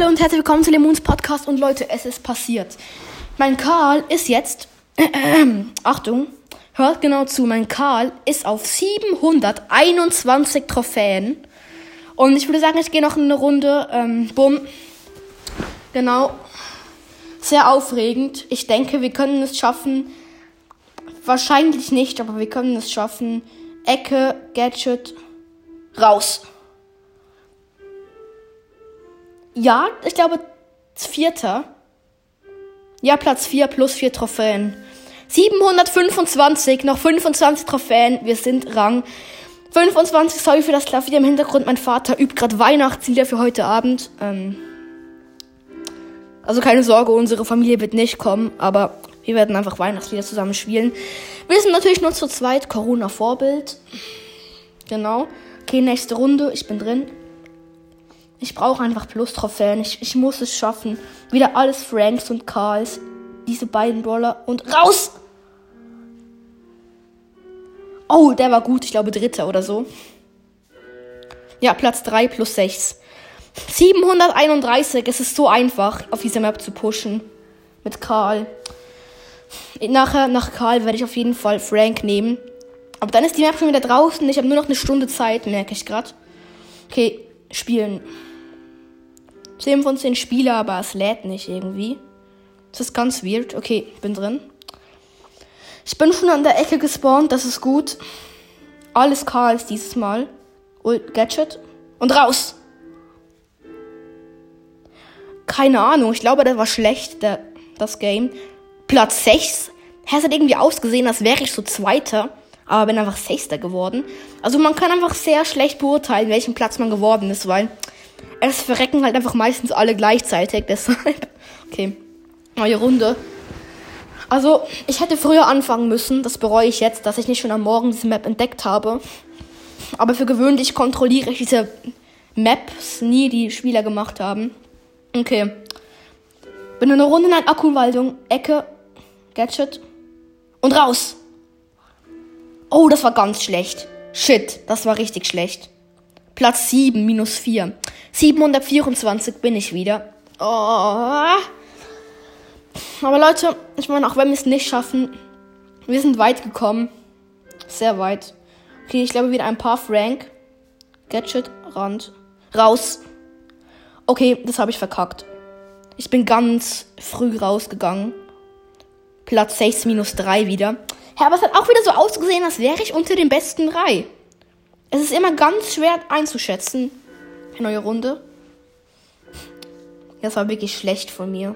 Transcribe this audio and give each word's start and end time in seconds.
Hallo 0.00 0.08
und 0.08 0.18
herzlich 0.18 0.38
willkommen 0.38 0.64
zu 0.64 0.70
Lemons 0.70 1.02
Podcast. 1.02 1.46
Und 1.46 1.60
Leute, 1.60 1.90
es 1.90 2.06
ist 2.06 2.22
passiert. 2.22 2.78
Mein 3.36 3.58
Karl 3.58 4.02
ist 4.08 4.30
jetzt. 4.30 4.66
Äh, 4.96 5.04
äh, 5.12 5.64
Achtung, 5.82 6.28
hört 6.72 7.02
genau 7.02 7.26
zu. 7.26 7.44
Mein 7.44 7.68
Karl 7.68 8.10
ist 8.24 8.46
auf 8.46 8.64
721 8.64 10.64
Trophäen. 10.66 11.36
Und 12.16 12.34
ich 12.34 12.48
würde 12.48 12.60
sagen, 12.60 12.78
ich 12.78 12.90
gehe 12.90 13.02
noch 13.02 13.18
eine 13.18 13.34
Runde. 13.34 13.88
Ähm, 13.92 14.30
bumm. 14.34 14.62
Genau. 15.92 16.30
Sehr 17.42 17.70
aufregend. 17.70 18.46
Ich 18.48 18.66
denke, 18.66 19.02
wir 19.02 19.10
können 19.10 19.42
es 19.42 19.58
schaffen. 19.58 20.06
Wahrscheinlich 21.26 21.92
nicht, 21.92 22.22
aber 22.22 22.38
wir 22.38 22.48
können 22.48 22.74
es 22.74 22.90
schaffen. 22.90 23.42
Ecke, 23.84 24.34
Gadget, 24.54 25.12
raus. 26.00 26.40
Ja, 29.60 29.88
ich 30.06 30.14
glaube, 30.14 30.40
Vierter. 30.94 31.64
Ja, 33.02 33.18
Platz 33.18 33.46
4 33.46 33.66
plus 33.66 33.92
4 33.92 34.10
Trophäen. 34.10 34.74
725, 35.28 36.82
noch 36.84 36.96
25 36.96 37.66
Trophäen. 37.66 38.20
Wir 38.22 38.36
sind 38.36 38.74
Rang 38.74 39.02
25. 39.72 40.40
Sorry 40.40 40.62
für 40.62 40.72
das 40.72 40.86
Klavier 40.86 41.18
im 41.18 41.24
Hintergrund. 41.24 41.66
Mein 41.66 41.76
Vater 41.76 42.18
übt 42.18 42.36
gerade 42.36 42.58
Weihnachtslieder 42.58 43.26
für 43.26 43.38
heute 43.38 43.66
Abend. 43.66 44.08
Ähm 44.22 44.56
also 46.42 46.62
keine 46.62 46.82
Sorge, 46.82 47.12
unsere 47.12 47.44
Familie 47.44 47.80
wird 47.80 47.92
nicht 47.92 48.16
kommen, 48.16 48.52
aber 48.56 48.94
wir 49.24 49.34
werden 49.34 49.56
einfach 49.56 49.78
Weihnachtslieder 49.78 50.22
zusammen 50.22 50.54
spielen. 50.54 50.92
Wir 51.48 51.60
sind 51.60 51.72
natürlich 51.72 52.00
nur 52.00 52.12
zu 52.12 52.28
zweit. 52.28 52.70
Corona-Vorbild. 52.70 53.76
Genau. 54.88 55.28
Okay, 55.62 55.82
nächste 55.82 56.14
Runde. 56.14 56.50
Ich 56.54 56.66
bin 56.66 56.78
drin. 56.78 57.10
Ich 58.40 58.54
brauche 58.54 58.82
einfach 58.82 59.06
Plus-Trophäen. 59.06 59.80
Ich, 59.80 60.00
ich 60.00 60.14
muss 60.14 60.40
es 60.40 60.56
schaffen. 60.56 60.98
Wieder 61.30 61.56
alles 61.56 61.82
Franks 61.82 62.30
und 62.30 62.46
Karls. 62.46 62.98
Diese 63.46 63.66
beiden 63.66 64.02
Brawler. 64.02 64.42
Und 64.46 64.64
raus! 64.74 65.12
Oh, 68.08 68.32
der 68.32 68.50
war 68.50 68.62
gut. 68.62 68.84
Ich 68.84 68.90
glaube, 68.90 69.10
dritter 69.10 69.46
oder 69.46 69.62
so. 69.62 69.84
Ja, 71.60 71.74
Platz 71.74 72.02
3 72.02 72.28
plus 72.28 72.54
6. 72.54 72.98
731. 73.68 75.06
Es 75.06 75.20
ist 75.20 75.36
so 75.36 75.46
einfach, 75.46 76.04
auf 76.10 76.22
dieser 76.22 76.40
Map 76.40 76.62
zu 76.62 76.70
pushen. 76.70 77.20
Mit 77.84 78.00
Karl. 78.00 78.46
Nachher, 79.86 80.28
nach 80.28 80.52
Karl, 80.52 80.84
werde 80.84 80.96
ich 80.96 81.04
auf 81.04 81.16
jeden 81.16 81.34
Fall 81.34 81.60
Frank 81.60 82.04
nehmen. 82.04 82.38
Aber 83.00 83.10
dann 83.10 83.24
ist 83.24 83.36
die 83.36 83.42
Map 83.42 83.58
schon 83.58 83.68
wieder 83.68 83.80
draußen. 83.80 84.26
Ich 84.28 84.38
habe 84.38 84.48
nur 84.48 84.56
noch 84.56 84.66
eine 84.66 84.74
Stunde 84.74 85.06
Zeit, 85.06 85.46
merke 85.46 85.72
ich 85.72 85.84
gerade. 85.84 86.10
Okay, 86.90 87.20
spielen. 87.50 88.00
10 89.60 89.82
von 89.82 89.96
10 89.96 90.16
Spieler, 90.16 90.54
aber 90.56 90.80
es 90.80 90.94
lädt 90.94 91.24
nicht 91.24 91.48
irgendwie. 91.48 91.98
Das 92.72 92.80
ist 92.80 92.94
ganz 92.94 93.24
weird. 93.24 93.54
Okay, 93.54 93.86
bin 94.00 94.14
drin. 94.14 94.40
Ich 95.84 95.98
bin 95.98 96.12
schon 96.12 96.30
an 96.30 96.42
der 96.42 96.58
Ecke 96.58 96.78
gespawnt, 96.78 97.32
das 97.32 97.44
ist 97.44 97.60
gut. 97.60 97.98
Alles 98.94 99.26
Karls 99.26 99.66
dieses 99.66 99.96
Mal. 99.96 100.28
Ult 100.82 101.14
Gadget. 101.14 101.58
Und 101.98 102.12
raus! 102.12 102.54
Keine 105.46 105.80
Ahnung, 105.80 106.12
ich 106.12 106.20
glaube, 106.20 106.44
das 106.44 106.56
war 106.56 106.66
schlecht, 106.66 107.22
der, 107.22 107.40
das 107.76 107.98
Game. 107.98 108.30
Platz 108.86 109.24
6. 109.24 109.72
Es 110.06 110.24
hat 110.24 110.32
irgendwie 110.32 110.56
ausgesehen, 110.56 111.06
als 111.06 111.22
wäre 111.22 111.42
ich 111.42 111.52
so 111.52 111.62
Zweiter. 111.62 112.30
Aber 112.66 112.86
bin 112.86 112.98
einfach 112.98 113.16
Sechster 113.16 113.58
geworden. 113.58 114.04
Also 114.42 114.58
man 114.58 114.76
kann 114.76 114.92
einfach 114.92 115.14
sehr 115.14 115.44
schlecht 115.44 115.78
beurteilen, 115.78 116.28
welchen 116.28 116.54
Platz 116.54 116.78
man 116.78 116.88
geworden 116.88 117.30
ist, 117.30 117.48
weil 117.48 117.68
es 118.40 118.62
verrecken 118.62 119.04
halt 119.04 119.14
einfach 119.14 119.34
meistens 119.34 119.72
alle 119.72 119.94
gleichzeitig, 119.94 120.64
deshalb. 120.68 121.28
Okay, 121.70 121.96
neue 122.56 122.76
Runde. 122.76 123.16
Also, 124.28 124.62
ich 124.86 125.00
hätte 125.00 125.16
früher 125.16 125.46
anfangen 125.46 125.88
müssen, 125.88 126.22
das 126.22 126.38
bereue 126.38 126.68
ich 126.68 126.80
jetzt, 126.80 127.04
dass 127.04 127.18
ich 127.18 127.26
nicht 127.26 127.40
schon 127.40 127.50
am 127.50 127.62
Morgen 127.62 127.90
diese 127.90 128.06
Map 128.06 128.26
entdeckt 128.26 128.64
habe. 128.64 129.00
Aber 129.98 130.14
für 130.14 130.26
gewöhnlich 130.26 130.74
kontrolliere 130.74 131.30
ich 131.30 131.38
diese 131.38 131.68
Maps 132.36 133.00
nie, 133.00 133.28
die 133.28 133.50
Spieler 133.50 133.82
gemacht 133.82 134.20
haben. 134.20 134.52
Okay. 135.16 135.50
Bin 136.78 136.88
in 136.88 136.94
einer 136.94 137.04
Runde 137.04 137.28
in 137.28 137.34
einer 137.34 137.48
Akkuwaldung, 137.48 138.14
Ecke, 138.28 138.64
Gadget 139.34 139.80
und 140.60 140.72
raus. 140.72 141.16
Oh, 142.70 142.88
das 142.88 143.02
war 143.02 143.12
ganz 143.12 143.42
schlecht. 143.42 143.88
Shit, 144.12 144.60
das 144.68 144.86
war 144.86 144.96
richtig 144.96 145.26
schlecht. 145.26 145.69
Platz 146.40 146.70
7, 146.70 147.04
minus 147.04 147.36
4. 147.36 147.72
724 148.12 149.42
bin 149.42 149.56
ich 149.56 149.74
wieder. 149.74 150.14
Oh. 150.38 150.44
Aber 153.02 153.18
Leute, 153.18 153.54
ich 153.76 153.90
meine, 153.90 154.06
auch 154.06 154.16
wenn 154.16 154.28
wir 154.28 154.32
es 154.32 154.46
nicht 154.46 154.66
schaffen, 154.66 155.18
wir 155.86 156.00
sind 156.00 156.16
weit 156.16 156.42
gekommen. 156.42 156.88
Sehr 157.66 157.98
weit. 157.98 158.32
Okay, 158.86 159.02
ich 159.02 159.10
glaube 159.10 159.32
wieder 159.32 159.44
ein 159.44 159.58
paar 159.58 159.76
Frank. 159.76 160.30
Gadget, 161.10 161.50
Rand. 161.74 162.10
Raus. 162.56 163.00
Okay, 164.06 164.42
das 164.46 164.58
habe 164.58 164.70
ich 164.70 164.78
verkackt. 164.78 165.26
Ich 165.98 166.08
bin 166.08 166.24
ganz 166.24 166.86
früh 166.98 167.36
rausgegangen. 167.36 168.14
Platz 169.26 169.58
6 169.58 169.84
minus 169.84 170.14
3 170.14 170.46
wieder. 170.46 170.76
Ja, 171.18 171.26
aber 171.26 171.34
es 171.34 171.42
hat 171.42 171.54
auch 171.54 171.68
wieder 171.68 171.82
so 171.84 171.90
ausgesehen, 171.90 172.44
als 172.44 172.58
wäre 172.58 172.82
ich 172.82 172.94
unter 172.94 173.14
den 173.14 173.28
besten 173.28 173.68
drei. 173.68 174.06
Es 174.90 175.02
ist 175.02 175.12
immer 175.12 175.32
ganz 175.32 175.74
schwer 175.74 176.00
einzuschätzen. 176.08 176.90
Neue 177.58 177.78
Runde. 177.78 178.20
Das 180.22 180.36
war 180.36 180.48
wirklich 180.48 180.76
schlecht 180.76 181.10
von 181.10 181.30
mir. 181.30 181.54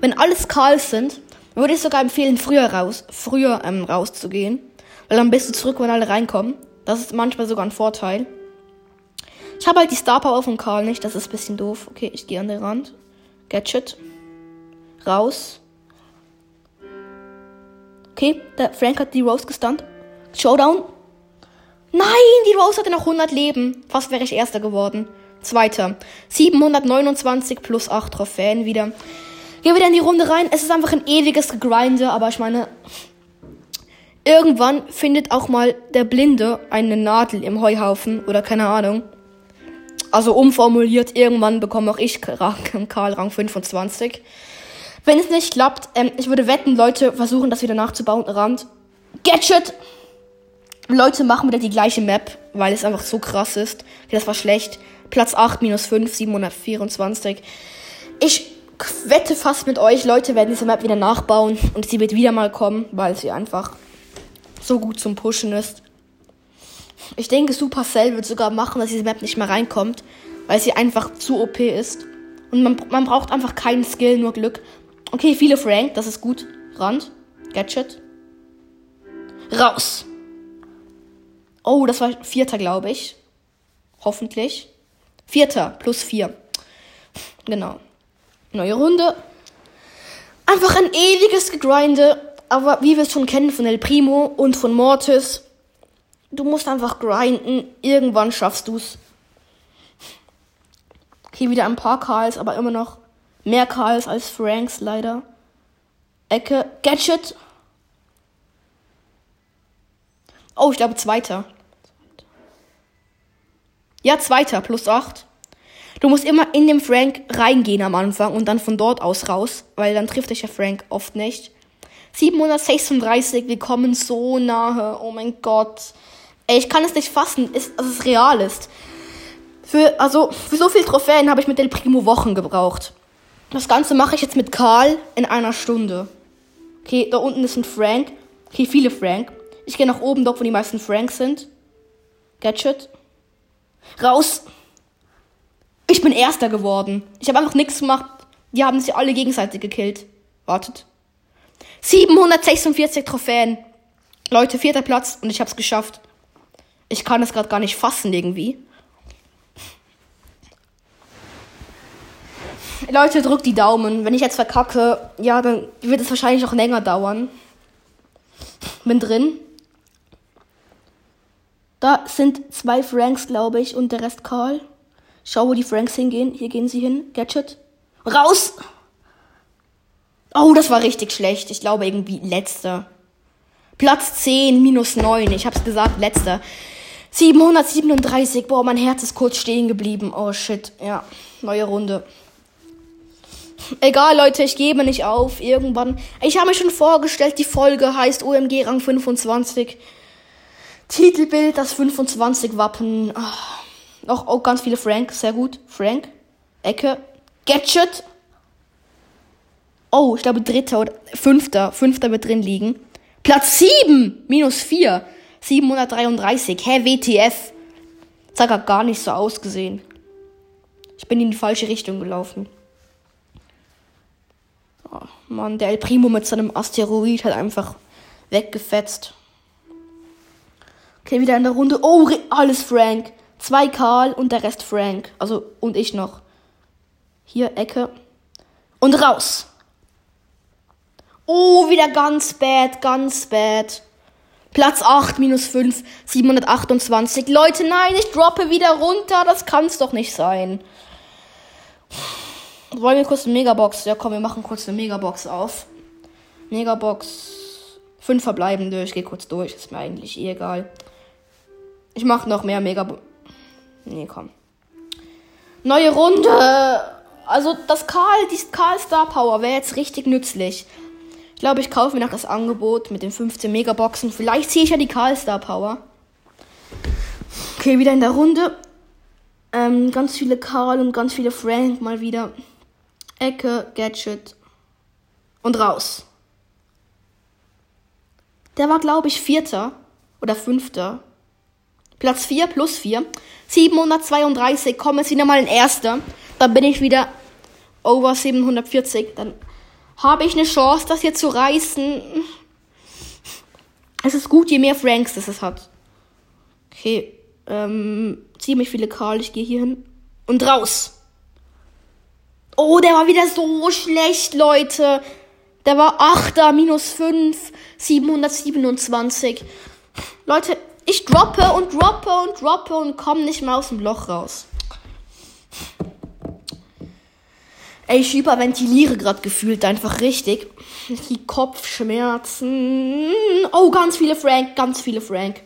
Wenn 0.00 0.16
alles 0.18 0.48
Karls 0.48 0.90
sind, 0.90 1.20
würde 1.54 1.74
ich 1.74 1.80
sogar 1.80 2.00
empfehlen, 2.00 2.38
früher 2.38 2.72
raus, 2.72 3.04
früher 3.10 3.60
ähm, 3.64 3.84
rauszugehen. 3.84 4.60
Weil 5.08 5.18
dann 5.18 5.30
bist 5.30 5.48
du 5.48 5.52
zurück, 5.52 5.78
wenn 5.80 5.90
alle 5.90 6.08
reinkommen. 6.08 6.54
Das 6.84 7.00
ist 7.00 7.12
manchmal 7.12 7.46
sogar 7.46 7.64
ein 7.64 7.70
Vorteil. 7.70 8.26
Ich 9.58 9.68
habe 9.68 9.80
halt 9.80 9.90
die 9.90 9.96
Star 9.96 10.20
Power 10.20 10.42
von 10.42 10.56
Karl 10.56 10.84
nicht, 10.86 11.04
das 11.04 11.14
ist 11.14 11.28
ein 11.28 11.32
bisschen 11.32 11.56
doof. 11.58 11.88
Okay, 11.90 12.10
ich 12.14 12.26
gehe 12.26 12.40
an 12.40 12.48
den 12.48 12.62
Rand. 12.62 12.94
Gadget. 13.50 13.98
Raus. 15.06 15.60
Okay, 18.12 18.40
der 18.56 18.72
Frank 18.72 19.00
hat 19.00 19.12
die 19.12 19.20
Rose 19.20 19.46
gestunt. 19.46 19.84
Showdown. 20.34 20.84
Nein, 21.92 22.06
die 22.48 22.54
Rose 22.54 22.78
hatte 22.78 22.90
noch 22.90 23.00
100 23.00 23.32
Leben. 23.32 23.84
Fast 23.88 24.10
wäre 24.10 24.22
ich 24.22 24.32
Erster 24.32 24.60
geworden. 24.60 25.08
Zweiter. 25.42 25.96
729 26.28 27.62
plus 27.62 27.88
8 27.88 28.12
Trophäen 28.12 28.64
wieder. 28.64 28.92
Gehen 29.62 29.74
wieder 29.74 29.88
in 29.88 29.92
die 29.92 29.98
Runde 29.98 30.28
rein. 30.28 30.46
Es 30.50 30.62
ist 30.62 30.70
einfach 30.70 30.92
ein 30.92 31.06
ewiges 31.06 31.58
Grinde, 31.58 32.10
aber 32.10 32.28
ich 32.28 32.38
meine, 32.38 32.68
irgendwann 34.24 34.86
findet 34.88 35.32
auch 35.32 35.48
mal 35.48 35.74
der 35.92 36.04
Blinde 36.04 36.60
eine 36.70 36.96
Nadel 36.96 37.42
im 37.42 37.60
Heuhaufen 37.60 38.24
oder 38.24 38.42
keine 38.42 38.66
Ahnung. 38.66 39.02
Also 40.12 40.34
umformuliert, 40.34 41.16
irgendwann 41.16 41.60
bekomme 41.60 41.90
auch 41.90 41.98
ich 41.98 42.20
Karl 42.88 43.12
Rang 43.12 43.30
25. 43.30 44.22
Wenn 45.04 45.18
es 45.18 45.30
nicht 45.30 45.54
klappt, 45.54 45.88
ähm, 45.94 46.12
ich 46.16 46.28
würde 46.28 46.46
wetten, 46.46 46.76
Leute 46.76 47.12
versuchen 47.12 47.50
das 47.50 47.62
wieder 47.62 47.74
nachzubauen. 47.74 48.22
Rand. 48.24 48.66
Gadget! 49.24 49.74
Leute 50.94 51.24
machen 51.24 51.48
wieder 51.48 51.58
die 51.58 51.70
gleiche 51.70 52.00
Map, 52.00 52.38
weil 52.52 52.72
es 52.72 52.84
einfach 52.84 53.02
so 53.02 53.18
krass 53.18 53.56
ist. 53.56 53.84
Okay, 54.06 54.16
das 54.16 54.26
war 54.26 54.34
schlecht. 54.34 54.78
Platz 55.10 55.34
8 55.34 55.62
minus 55.62 55.86
5, 55.86 56.14
724. 56.14 57.42
Ich 58.20 58.50
wette 59.04 59.34
fast 59.34 59.66
mit 59.66 59.78
euch, 59.78 60.04
Leute 60.04 60.34
werden 60.34 60.50
diese 60.50 60.64
Map 60.64 60.82
wieder 60.82 60.96
nachbauen 60.96 61.58
und 61.74 61.88
sie 61.88 62.00
wird 62.00 62.12
wieder 62.12 62.32
mal 62.32 62.50
kommen, 62.50 62.86
weil 62.92 63.16
sie 63.16 63.30
einfach 63.30 63.72
so 64.62 64.78
gut 64.78 64.98
zum 65.00 65.14
Pushen 65.14 65.52
ist. 65.52 65.82
Ich 67.16 67.28
denke, 67.28 67.52
Supercell 67.52 68.14
wird 68.14 68.24
sogar 68.24 68.50
machen, 68.50 68.80
dass 68.80 68.90
diese 68.90 69.04
Map 69.04 69.20
nicht 69.22 69.36
mehr 69.36 69.48
reinkommt, 69.48 70.04
weil 70.46 70.60
sie 70.60 70.72
einfach 70.72 71.14
zu 71.14 71.42
OP 71.42 71.58
ist. 71.60 72.06
Und 72.50 72.62
man, 72.62 72.76
man 72.90 73.04
braucht 73.04 73.32
einfach 73.32 73.54
keinen 73.54 73.84
Skill, 73.84 74.18
nur 74.18 74.32
Glück. 74.32 74.62
Okay, 75.12 75.34
viele 75.34 75.56
Frank, 75.56 75.94
das 75.94 76.06
ist 76.06 76.20
gut. 76.20 76.46
Rand, 76.76 77.10
Gadget. 77.52 78.00
Raus. 79.52 80.04
Oh, 81.62 81.86
das 81.86 82.00
war 82.00 82.24
vierter, 82.24 82.58
glaube 82.58 82.90
ich. 82.90 83.16
Hoffentlich. 84.04 84.68
Vierter 85.26 85.70
plus 85.78 86.02
vier. 86.02 86.34
Genau. 87.44 87.78
Neue 88.52 88.74
Runde. 88.74 89.14
Einfach 90.46 90.76
ein 90.76 90.92
ewiges 90.92 91.50
Gegrinde. 91.52 92.34
Aber 92.48 92.82
wie 92.82 92.96
wir 92.96 93.04
es 93.04 93.12
schon 93.12 93.26
kennen 93.26 93.50
von 93.50 93.66
El 93.66 93.78
Primo 93.78 94.24
und 94.24 94.56
von 94.56 94.72
Mortis, 94.72 95.44
du 96.32 96.42
musst 96.42 96.66
einfach 96.66 96.98
grinden. 96.98 97.64
Irgendwann 97.82 98.32
schaffst 98.32 98.66
du's. 98.66 98.98
Hier 101.34 101.50
wieder 101.50 101.64
ein 101.64 101.76
paar 101.76 102.00
Karls, 102.00 102.38
aber 102.38 102.56
immer 102.56 102.72
noch 102.72 102.98
mehr 103.44 103.66
Karls 103.66 104.08
als 104.08 104.28
Franks 104.28 104.80
leider. 104.80 105.22
Ecke. 106.28 106.68
Gadget. 106.82 107.36
Oh, 110.60 110.70
ich 110.70 110.76
glaube 110.76 110.94
zweiter. 110.94 111.44
Ja, 114.02 114.18
zweiter, 114.18 114.60
plus 114.60 114.88
8. 114.88 115.24
Du 116.00 116.10
musst 116.10 116.24
immer 116.24 116.54
in 116.54 116.66
den 116.66 116.80
Frank 116.80 117.22
reingehen 117.30 117.80
am 117.80 117.94
Anfang 117.94 118.34
und 118.34 118.44
dann 118.44 118.58
von 118.58 118.76
dort 118.76 119.00
aus 119.00 119.30
raus, 119.30 119.64
weil 119.76 119.94
dann 119.94 120.06
trifft 120.06 120.28
dich 120.28 120.40
der 120.40 120.50
Frank 120.50 120.84
oft 120.90 121.16
nicht. 121.16 121.50
736, 122.12 123.48
wir 123.48 123.58
kommen 123.58 123.94
so 123.94 124.38
nahe. 124.38 124.98
Oh 125.02 125.12
mein 125.12 125.40
Gott. 125.40 125.94
Ey, 126.46 126.58
ich 126.58 126.68
kann 126.68 126.84
es 126.84 126.94
nicht 126.94 127.08
fassen, 127.08 127.50
dass 127.54 127.70
es 127.78 128.04
real 128.04 128.42
ist. 128.42 128.68
Für, 129.62 129.98
also, 129.98 130.30
für 130.30 130.56
so 130.56 130.68
viele 130.68 130.84
Trophäen 130.84 131.30
habe 131.30 131.40
ich 131.40 131.46
mit 131.46 131.58
Del 131.58 131.68
Primo 131.68 132.04
Wochen 132.04 132.34
gebraucht. 132.34 132.92
Das 133.50 133.66
Ganze 133.66 133.94
mache 133.94 134.14
ich 134.14 134.20
jetzt 134.20 134.36
mit 134.36 134.52
Karl 134.52 134.98
in 135.14 135.24
einer 135.24 135.54
Stunde. 135.54 136.06
Okay, 136.84 137.08
da 137.10 137.16
unten 137.16 137.44
ist 137.44 137.56
ein 137.56 137.64
Frank. 137.64 138.12
Okay, 138.48 138.66
viele 138.66 138.90
Frank. 138.90 139.32
Ich 139.66 139.76
gehe 139.76 139.86
nach 139.86 140.00
oben, 140.00 140.24
dort 140.24 140.40
wo 140.40 140.44
die 140.44 140.50
meisten 140.50 140.78
Franks 140.78 141.16
sind. 141.16 141.48
Gadget. 142.40 142.88
Raus! 144.02 144.44
Ich 145.90 146.02
bin 146.02 146.12
Erster 146.12 146.48
geworden. 146.48 147.02
Ich 147.18 147.28
habe 147.28 147.38
einfach 147.38 147.54
nichts 147.54 147.80
gemacht. 147.80 148.06
Die 148.52 148.64
haben 148.64 148.80
sich 148.80 148.94
alle 148.94 149.12
gegenseitig 149.12 149.60
gekillt. 149.60 150.06
Wartet. 150.46 150.86
746 151.80 153.04
Trophäen. 153.04 153.58
Leute, 154.30 154.58
vierter 154.58 154.82
Platz 154.82 155.18
und 155.20 155.30
ich 155.30 155.40
hab's 155.40 155.56
geschafft. 155.56 156.00
Ich 156.88 157.04
kann 157.04 157.22
es 157.22 157.32
gerade 157.32 157.48
gar 157.48 157.58
nicht 157.60 157.76
fassen 157.76 158.12
irgendwie. 158.12 158.58
Leute, 162.90 163.22
drückt 163.22 163.46
die 163.46 163.54
Daumen. 163.54 164.04
Wenn 164.04 164.14
ich 164.14 164.20
jetzt 164.20 164.36
verkacke, 164.36 165.10
ja, 165.18 165.42
dann 165.42 165.68
wird 165.80 166.00
es 166.00 166.10
wahrscheinlich 166.10 166.44
auch 166.44 166.52
länger 166.52 166.80
dauern. 166.80 167.28
Bin 168.84 168.98
drin. 168.98 169.32
Da 171.80 172.04
sind 172.06 172.52
zwei 172.52 172.82
Franks, 172.82 173.26
glaube 173.26 173.60
ich, 173.60 173.74
und 173.74 173.90
der 173.90 174.02
Rest 174.02 174.22
Karl. 174.22 174.60
Schau, 175.24 175.48
wo 175.48 175.54
die 175.54 175.62
Franks 175.62 175.94
hingehen. 175.94 176.32
Hier 176.34 176.48
gehen 176.48 176.68
sie 176.68 176.80
hin. 176.80 177.04
Gadget. 177.14 177.56
Raus! 178.06 178.54
Oh, 180.34 180.52
das 180.54 180.70
war 180.70 180.82
richtig 180.82 181.12
schlecht. 181.12 181.50
Ich 181.50 181.60
glaube 181.60 181.86
irgendwie 181.86 182.20
letzter. 182.22 182.86
Platz 183.78 184.22
10, 184.22 184.62
minus 184.62 184.96
9. 184.96 185.32
Ich 185.32 185.46
hab's 185.46 185.64
gesagt, 185.64 185.98
letzter. 185.98 186.40
737. 187.10 188.46
Boah, 188.46 188.62
mein 188.62 188.76
Herz 188.76 189.02
ist 189.02 189.14
kurz 189.14 189.38
stehen 189.38 189.66
geblieben. 189.66 190.12
Oh 190.14 190.32
shit. 190.32 190.72
Ja, 190.84 191.04
neue 191.42 191.64
Runde. 191.64 192.04
Egal, 193.80 194.16
Leute, 194.16 194.42
ich 194.42 194.56
gebe 194.56 194.84
nicht 194.84 195.04
auf. 195.04 195.40
Irgendwann. 195.40 195.98
Ich 196.22 196.36
habe 196.36 196.48
mir 196.48 196.54
schon 196.54 196.70
vorgestellt, 196.70 197.38
die 197.38 197.44
Folge 197.44 197.96
heißt 197.96 198.22
OMG 198.22 198.64
Rang 198.66 198.80
25. 198.80 199.76
Titelbild, 200.90 201.56
das 201.56 201.72
25 201.72 202.56
Wappen. 202.56 203.12
Oh, 203.16 204.10
auch, 204.10 204.26
auch 204.26 204.42
ganz 204.42 204.60
viele 204.60 204.76
Frank, 204.76 205.12
sehr 205.12 205.32
gut. 205.32 205.60
Frank. 205.66 206.08
Ecke. 206.62 206.98
Gadget. 207.46 208.02
Oh, 209.92 210.14
ich 210.16 210.22
glaube 210.22 210.42
dritter 210.42 210.80
oder 210.80 210.92
fünfter. 211.14 211.70
Fünfter 211.70 212.10
wird 212.10 212.24
drin 212.24 212.42
liegen. 212.42 212.74
Platz 213.22 213.60
7. 213.60 214.24
Minus 214.26 214.60
4. 214.62 215.04
733. 215.40 216.58
Hä, 216.66 216.84
WTF. 216.84 217.52
Das 218.34 218.50
hat 218.50 218.66
gar 218.66 218.82
nicht 218.82 219.00
so 219.00 219.12
ausgesehen. 219.12 219.80
Ich 220.98 221.06
bin 221.06 221.20
in 221.20 221.30
die 221.30 221.36
falsche 221.36 221.68
Richtung 221.68 222.00
gelaufen. 222.00 222.48
Oh, 224.90 225.06
Mann, 225.28 225.58
der 225.58 225.68
El 225.68 225.78
Primo 225.78 226.08
mit 226.08 226.26
seinem 226.26 226.50
Asteroid 226.54 227.24
hat 227.24 227.32
einfach 227.32 227.76
weggefetzt. 228.30 229.14
Okay, 231.10 231.20
wieder 231.20 231.36
in 231.36 231.42
der 231.42 231.50
Runde. 231.50 231.80
Oh, 231.82 232.08
alles 232.28 232.62
Frank. 232.62 233.12
Zwei 233.40 233.66
Karl 233.66 234.12
und 234.12 234.30
der 234.30 234.44
Rest 234.44 234.62
Frank. 234.62 235.10
Also, 235.18 235.42
und 235.58 235.76
ich 235.76 235.92
noch. 235.92 236.20
Hier, 237.24 237.58
Ecke. 237.58 237.90
Und 238.78 238.94
raus. 238.94 239.48
Oh, 241.26 241.68
wieder 241.68 241.88
ganz 241.88 242.34
bad, 242.34 242.80
ganz 242.80 243.26
bad. 243.26 243.82
Platz 244.52 244.82
8, 244.82 245.18
minus 245.18 245.48
5, 245.48 245.82
728. 246.04 247.26
Leute, 247.26 247.66
nein, 247.66 247.94
ich 247.98 248.12
droppe 248.12 248.48
wieder 248.48 248.70
runter. 248.78 249.24
Das 249.26 249.46
kann's 249.46 249.78
doch 249.78 249.92
nicht 249.92 250.14
sein. 250.14 250.60
Wollen 252.70 252.98
wir 252.98 253.04
kurz 253.04 253.24
eine 253.24 253.32
Megabox? 253.32 253.84
Ja, 253.84 253.96
komm, 253.96 254.12
wir 254.12 254.20
machen 254.20 254.44
kurz 254.44 254.68
eine 254.68 254.76
Megabox 254.76 255.26
auf. 255.26 255.66
Megabox. 256.50 257.32
Fünf 257.98 258.22
verbleibende. 258.22 258.84
Ich 258.84 258.94
gehe 258.94 259.02
kurz 259.02 259.26
durch. 259.26 259.56
Ist 259.56 259.72
mir 259.72 259.78
eigentlich 259.78 260.16
eh 260.16 260.30
egal. 260.30 260.70
Ich 262.00 262.06
mache 262.06 262.26
noch 262.30 262.44
mehr 262.44 262.62
Megabox. 262.62 262.98
Nee, 263.84 264.06
komm. 264.06 264.30
Neue 265.64 265.92
Runde. 265.92 266.30
Also, 267.26 267.54
das 267.68 267.86
Karl, 267.86 268.26
die 268.32 268.38
Karl 268.50 268.78
Star 268.78 269.04
Power 269.04 269.42
wäre 269.42 269.52
jetzt 269.52 269.76
richtig 269.76 270.06
nützlich. 270.06 270.64
Ich 271.34 271.40
glaube, 271.40 271.60
ich 271.60 271.70
kaufe 271.70 271.94
mir 271.94 272.02
noch 272.02 272.10
das 272.10 272.24
Angebot 272.24 272.90
mit 272.90 273.02
den 273.02 273.10
15 273.10 273.52
Megaboxen. 273.52 274.12
Vielleicht 274.12 274.50
ziehe 274.50 274.64
ich 274.64 274.70
ja 274.70 274.78
die 274.78 274.86
Karl 274.86 275.14
Star 275.14 275.40
Power. 275.40 275.76
Okay, 277.58 277.78
wieder 277.78 277.92
in 277.92 278.00
der 278.00 278.12
Runde. 278.12 278.56
Ähm, 279.52 279.90
ganz 279.90 280.16
viele 280.16 280.38
Karl 280.38 280.80
und 280.80 280.92
ganz 280.92 281.12
viele 281.12 281.30
Frank 281.30 281.82
mal 281.82 282.00
wieder. 282.00 282.32
Ecke, 283.18 283.70
Gadget 283.74 284.36
und 285.42 285.60
raus. 285.60 286.06
Der 288.56 288.70
war, 288.70 288.78
glaube 288.78 289.08
ich, 289.08 289.20
Vierter 289.20 289.72
oder 290.22 290.34
Fünfter. 290.34 291.00
Platz 292.00 292.26
4 292.26 292.48
plus 292.48 292.78
4. 292.78 293.06
732. 293.46 294.76
Komm 294.76 294.98
jetzt 294.98 295.10
wieder 295.10 295.24
mal 295.24 295.38
in 295.38 295.46
Erster. 295.46 296.00
Dann 296.40 296.52
bin 296.52 296.64
ich 296.64 296.80
wieder 296.80 297.08
over 297.84 298.16
740. 298.16 299.14
Dann 299.14 299.34
habe 299.98 300.24
ich 300.24 300.34
eine 300.34 300.44
Chance, 300.44 300.86
das 300.88 301.02
hier 301.02 301.14
zu 301.14 301.28
reißen. 301.28 302.02
Es 304.02 304.14
ist 304.14 304.28
gut, 304.28 304.50
je 304.50 304.58
mehr 304.58 304.74
Franks 304.74 305.14
das 305.14 305.28
es 305.28 305.42
hat. 305.42 305.68
Okay, 306.72 307.18
ähm, 307.46 308.24
ziemlich 308.38 308.70
viele 308.70 308.88
Karl, 308.88 309.20
ich 309.20 309.32
gehe 309.32 309.44
hier 309.44 309.60
hin. 309.60 309.84
Und 310.26 310.42
raus. 310.42 311.00
Oh, 312.56 312.78
der 312.78 312.92
war 312.92 313.06
wieder 313.06 313.26
so 313.26 313.70
schlecht, 313.70 314.34
Leute. 314.34 315.02
Der 315.66 315.76
war 315.76 316.00
8er, 316.00 316.52
minus 316.52 316.90
5, 316.92 317.52
727. 317.76 319.44
Leute, 320.24 320.56
ich 320.90 321.04
droppe 321.04 321.52
und 321.52 321.72
droppe 321.72 322.10
und 322.10 322.40
droppe 322.40 322.74
und 322.74 322.96
komme 322.96 323.22
nicht 323.24 323.42
mehr 323.42 323.56
aus 323.56 323.68
dem 323.68 323.78
Loch 323.78 324.08
raus. 324.08 324.46
Ey, 327.86 328.00
ich 328.00 328.12
hyperventiliere 328.12 328.96
gerade 328.96 329.20
gefühlt 329.20 329.64
einfach 329.64 330.00
richtig. 330.00 330.48
Die 330.88 331.24
Kopfschmerzen. 331.26 333.12
Oh, 333.52 333.70
ganz 333.70 333.96
viele 333.96 334.16
Frank, 334.16 334.56
ganz 334.56 334.80
viele 334.80 335.00
Frank. 335.00 335.42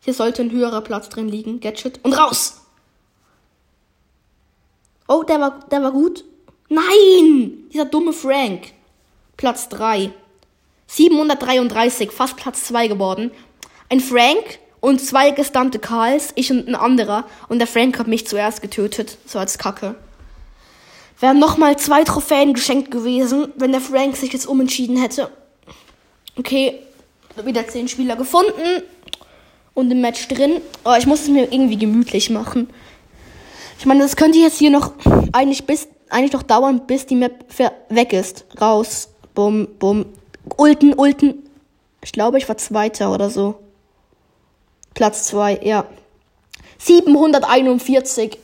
Hier 0.00 0.14
sollte 0.14 0.42
ein 0.42 0.50
höherer 0.50 0.80
Platz 0.80 1.08
drin 1.08 1.28
liegen. 1.28 1.60
Gadget. 1.60 2.00
Und 2.04 2.12
raus! 2.14 2.60
Oh, 5.06 5.22
der 5.22 5.40
war, 5.40 5.60
der 5.70 5.82
war 5.82 5.92
gut. 5.92 6.24
Nein! 6.68 7.68
Dieser 7.72 7.84
dumme 7.84 8.12
Frank. 8.12 8.72
Platz 9.36 9.68
3. 9.68 10.12
733, 10.86 12.10
fast 12.10 12.36
Platz 12.36 12.64
2 12.64 12.88
geworden. 12.88 13.30
Ein 13.92 14.00
Frank 14.00 14.58
und 14.80 15.02
zwei 15.02 15.32
gestunnte 15.32 15.78
Karls, 15.78 16.32
ich 16.34 16.50
und 16.50 16.66
ein 16.66 16.74
anderer. 16.74 17.26
Und 17.50 17.58
der 17.58 17.66
Frank 17.66 17.98
hat 17.98 18.08
mich 18.08 18.26
zuerst 18.26 18.62
getötet. 18.62 19.18
So 19.26 19.38
als 19.38 19.58
Kacke. 19.58 19.96
Wären 21.20 21.38
nochmal 21.38 21.76
zwei 21.76 22.02
Trophäen 22.02 22.54
geschenkt 22.54 22.90
gewesen, 22.90 23.52
wenn 23.56 23.70
der 23.70 23.82
Frank 23.82 24.16
sich 24.16 24.32
jetzt 24.32 24.46
umentschieden 24.46 24.96
hätte. 24.96 25.28
Okay, 26.38 26.78
wieder 27.44 27.68
zehn 27.68 27.86
Spieler 27.86 28.16
gefunden 28.16 28.82
und 29.74 29.90
im 29.90 30.00
Match 30.00 30.26
drin. 30.26 30.62
Aber 30.84 30.96
ich 30.96 31.06
muss 31.06 31.20
es 31.20 31.28
mir 31.28 31.52
irgendwie 31.52 31.76
gemütlich 31.76 32.30
machen. 32.30 32.70
Ich 33.78 33.84
meine, 33.84 34.00
das 34.00 34.16
könnte 34.16 34.38
jetzt 34.38 34.56
hier 34.56 34.70
noch 34.70 34.94
eigentlich 35.32 35.66
bis 35.66 35.86
eigentlich 36.08 36.32
noch 36.32 36.44
dauern, 36.44 36.86
bis 36.86 37.04
die 37.04 37.16
Map 37.16 37.44
weg 37.90 38.14
ist. 38.14 38.46
Raus. 38.58 39.10
Bum, 39.34 39.68
bum. 39.78 40.06
Ulten, 40.56 40.94
Ulten. 40.94 41.46
Ich 42.02 42.12
glaube, 42.12 42.38
ich 42.38 42.48
war 42.48 42.56
Zweiter 42.56 43.12
oder 43.12 43.28
so. 43.28 43.58
Platz 44.94 45.24
2, 45.28 45.60
ja. 45.62 45.86
741. 46.78 48.38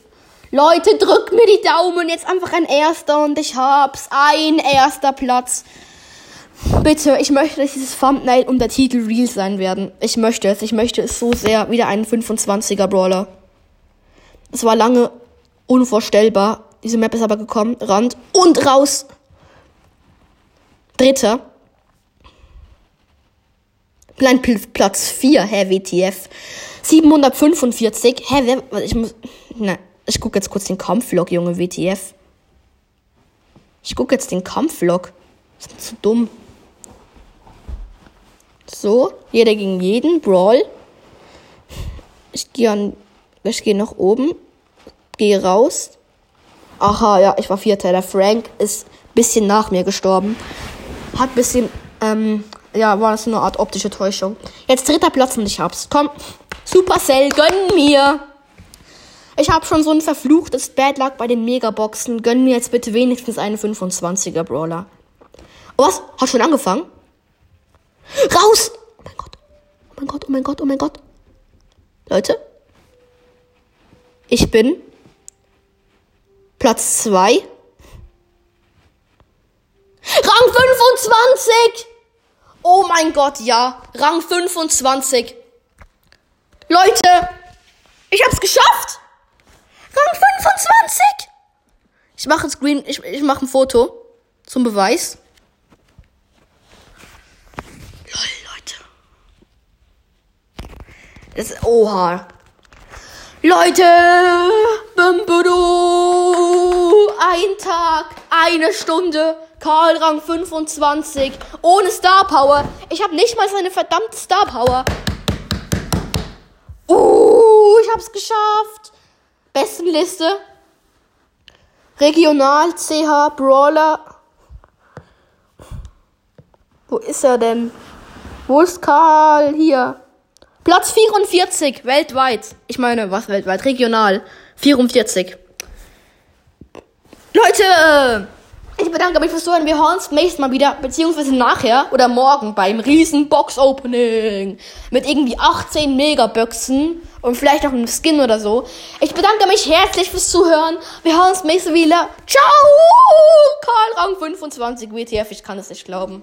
Leute, 0.51 0.97
drückt 0.97 1.33
mir 1.33 1.47
die 1.47 1.61
Daumen. 1.63 2.09
Jetzt 2.09 2.27
einfach 2.27 2.53
ein 2.53 2.65
erster 2.65 3.25
und 3.25 3.39
ich 3.39 3.55
hab's. 3.57 4.09
Ein 4.11 4.59
erster 4.59 5.13
Platz. 5.13 5.65
Bitte, 6.83 7.19
ich 7.21 7.31
möchte, 7.31 7.61
dass 7.61 7.75
dieses 7.75 7.99
Thumbnail 7.99 8.49
und 8.49 8.59
der 8.59 8.69
Titel 8.69 9.05
real 9.07 9.29
sein 9.29 9.59
werden. 9.59 9.93
Ich 10.01 10.17
möchte 10.17 10.49
es. 10.49 10.63
Ich 10.63 10.73
möchte 10.73 11.03
es 11.03 11.19
so 11.19 11.33
sehr. 11.33 11.71
Wieder 11.71 11.87
einen 11.87 12.05
25er 12.05 12.87
Brawler. 12.87 13.29
Es 14.51 14.65
war 14.65 14.75
lange 14.75 15.11
unvorstellbar. 15.67 16.65
Diese 16.83 16.97
Map 16.97 17.15
ist 17.15 17.23
aber 17.23 17.37
gekommen. 17.37 17.77
Rand 17.81 18.17
und 18.33 18.65
raus. 18.67 19.07
Dritter. 20.97 21.41
Klein 24.19 24.43
Platz 24.43 25.11
4, 25.11 25.43
Hä, 25.43 25.71
WTF. 25.71 26.29
745. 26.83 28.23
Hä, 28.29 28.43
wer, 28.45 28.83
ich 28.83 28.95
muss, 28.95 29.15
nein. 29.57 29.79
Ich 30.07 30.21
gucke 30.21 30.39
jetzt 30.39 30.49
kurz 30.49 30.65
den 30.65 30.79
Kampflog, 30.79 31.31
Junge, 31.31 31.59
WTF. 31.59 32.15
Ich 33.83 33.95
gucke 33.95 34.15
jetzt 34.15 34.31
den 34.31 34.43
Kampflog. 34.43 35.13
Das 35.59 35.73
ist 35.73 35.89
zu 35.89 35.97
dumm. 36.01 36.29
So, 38.67 39.13
jeder 39.33 39.55
gegen 39.55 39.81
jeden, 39.81 40.21
Brawl. 40.21 40.65
Ich 42.33 42.53
gehe 42.53 42.71
an, 42.71 42.97
ich 43.43 43.63
gehe 43.63 43.77
nach 43.77 43.93
oben, 43.97 44.33
gehe 45.17 45.43
raus. 45.43 45.91
Aha, 46.79 47.21
ja, 47.21 47.37
ich 47.39 47.51
war 47.51 47.59
Vierter. 47.59 47.93
Der 47.93 48.03
Frank 48.03 48.51
ist 48.59 48.87
bisschen 49.15 49.47
nach 49.47 49.71
mir 49.71 49.85
gestorben. 49.85 50.37
Hat 51.19 51.35
bisschen, 51.35 51.69
ähm, 52.01 52.45
ja, 52.75 53.01
war 53.01 53.13
das 53.13 53.27
eine 53.27 53.39
Art 53.39 53.59
optische 53.59 53.91
Täuschung. 53.91 54.37
Jetzt 54.69 54.89
dritter 54.89 55.11
Platz 55.11 55.37
und 55.37 55.47
ich 55.47 55.61
hab's. 55.61 55.89
Komm, 55.91 56.11
Supercell, 56.65 57.29
gönn 57.31 57.75
mir. 57.75 58.21
Ich 59.37 59.51
habe 59.51 59.65
schon 59.65 59.85
so 59.85 59.91
ein 59.91 60.01
verfluchtes 60.01 60.71
Bad 60.71 60.99
Luck 60.99 61.17
bei 61.17 61.27
den 61.27 61.45
Megaboxen. 61.45 62.23
Gönn 62.23 62.45
mir 62.45 62.55
jetzt 62.55 62.73
bitte 62.73 62.93
wenigstens 62.93 63.39
einen 63.39 63.57
25er 63.57 64.43
Brawler. 64.43 64.87
Oh, 65.77 65.85
was? 65.85 66.03
Hat 66.21 66.29
schon 66.29 66.41
angefangen? 66.41 66.85
Raus! 68.35 68.73
Oh 68.99 69.03
mein 69.05 69.17
Gott. 69.17 69.33
Oh 69.91 69.95
mein 69.97 70.07
Gott, 70.07 70.25
oh 70.27 70.33
mein 70.33 70.43
Gott, 70.43 70.61
oh 70.61 70.65
mein 70.65 70.79
Gott. 70.79 70.99
Leute. 72.09 72.41
Ich 74.29 74.51
bin 74.51 74.77
Platz 76.59 77.05
2. 77.05 77.43
Rang 80.03 80.53
25! 80.53 81.88
Oh 82.71 82.85
mein 82.87 83.15
Gott, 83.15 83.41
ja. 83.41 83.81
Rang 83.95 84.21
25. 84.21 85.35
Leute, 86.69 87.29
ich 88.11 88.23
hab's 88.23 88.39
geschafft! 88.39 89.01
Rang 89.97 90.15
25! 90.15 91.03
Ich 92.19 92.27
mache 92.27 92.47
ein 92.47 92.51
Screen, 92.51 92.85
ich, 92.87 93.03
ich 93.03 93.23
mache 93.23 93.47
ein 93.47 93.49
Foto 93.49 94.05
zum 94.45 94.65
Beweis. 94.65 95.17
Lol, 98.13 98.29
Leute. 98.53 98.75
Das 101.37 101.51
ist, 101.53 101.65
oha. 101.65 102.29
Leute, 103.41 103.83
Bumbudu, 104.95 105.55
ein 107.19 107.57
Tag, 107.57 108.15
eine 108.29 108.75
Stunde, 108.75 109.39
Karl 109.61 109.97
Rang 109.97 110.21
25, 110.21 111.33
ohne 111.63 111.91
Star 111.91 112.27
Power. 112.27 112.65
Ich 112.91 113.03
habe 113.03 113.15
nicht 113.15 113.37
mal 113.37 113.49
seine 113.49 113.71
verdammte 113.71 114.17
Star 114.17 114.47
Power. 114.47 114.85
Uh, 116.89 117.79
ich 117.83 117.91
hab's 117.93 118.11
geschafft. 118.13 118.93
Bestenliste. 119.53 120.39
Regional 122.01 122.71
CH 122.75 123.37
Brawler. 123.37 123.99
Wo 126.89 126.99
ist 126.99 127.25
er 127.25 127.37
denn? 127.39 127.71
Wo 128.47 128.61
ist 128.63 128.81
Karl? 128.81 129.55
Hier. 129.55 130.01
Platz 130.65 130.93
44 130.93 131.85
weltweit. 131.85 132.55
Ich 132.67 132.79
meine, 132.79 133.11
was 133.11 133.29
weltweit? 133.29 133.65
Regional. 133.65 134.23
44. 134.57 135.37
Leute! 137.35 138.29
Ich 138.81 138.93
bedanke 138.93 139.19
mich 139.19 139.31
fürs 139.31 139.43
Zuhören. 139.43 139.67
Wir 139.67 139.77
hören 139.77 139.97
uns 139.97 140.13
nächstes 140.13 140.39
Mal 140.39 140.53
wieder, 140.53 140.77
beziehungsweise 140.81 141.35
nachher 141.35 141.87
oder 141.91 142.07
morgen 142.07 142.55
beim 142.55 142.79
riesen 142.79 143.29
Box-Opening. 143.29 144.57
Mit 144.93 145.05
irgendwie 145.05 145.37
18 145.37 145.97
Megaboxen 145.97 147.03
und 147.21 147.37
vielleicht 147.37 147.67
auch 147.67 147.73
einem 147.73 147.89
Skin 147.89 148.21
oder 148.21 148.39
so. 148.39 148.69
Ich 149.01 149.13
bedanke 149.13 149.49
mich 149.49 149.69
herzlich 149.69 150.09
fürs 150.09 150.29
Zuhören. 150.29 150.77
Wir 151.03 151.19
hören 151.19 151.31
uns 151.31 151.43
nächstes 151.43 151.73
Mal 151.73 151.79
wieder. 151.79 152.09
Ciao! 152.25 152.43
Karl 153.63 154.07
Rang 154.07 154.17
25 154.17 154.93
WTF, 154.93 155.29
ich 155.33 155.43
kann 155.43 155.59
es 155.59 155.71
nicht 155.71 155.85
glauben. 155.85 156.23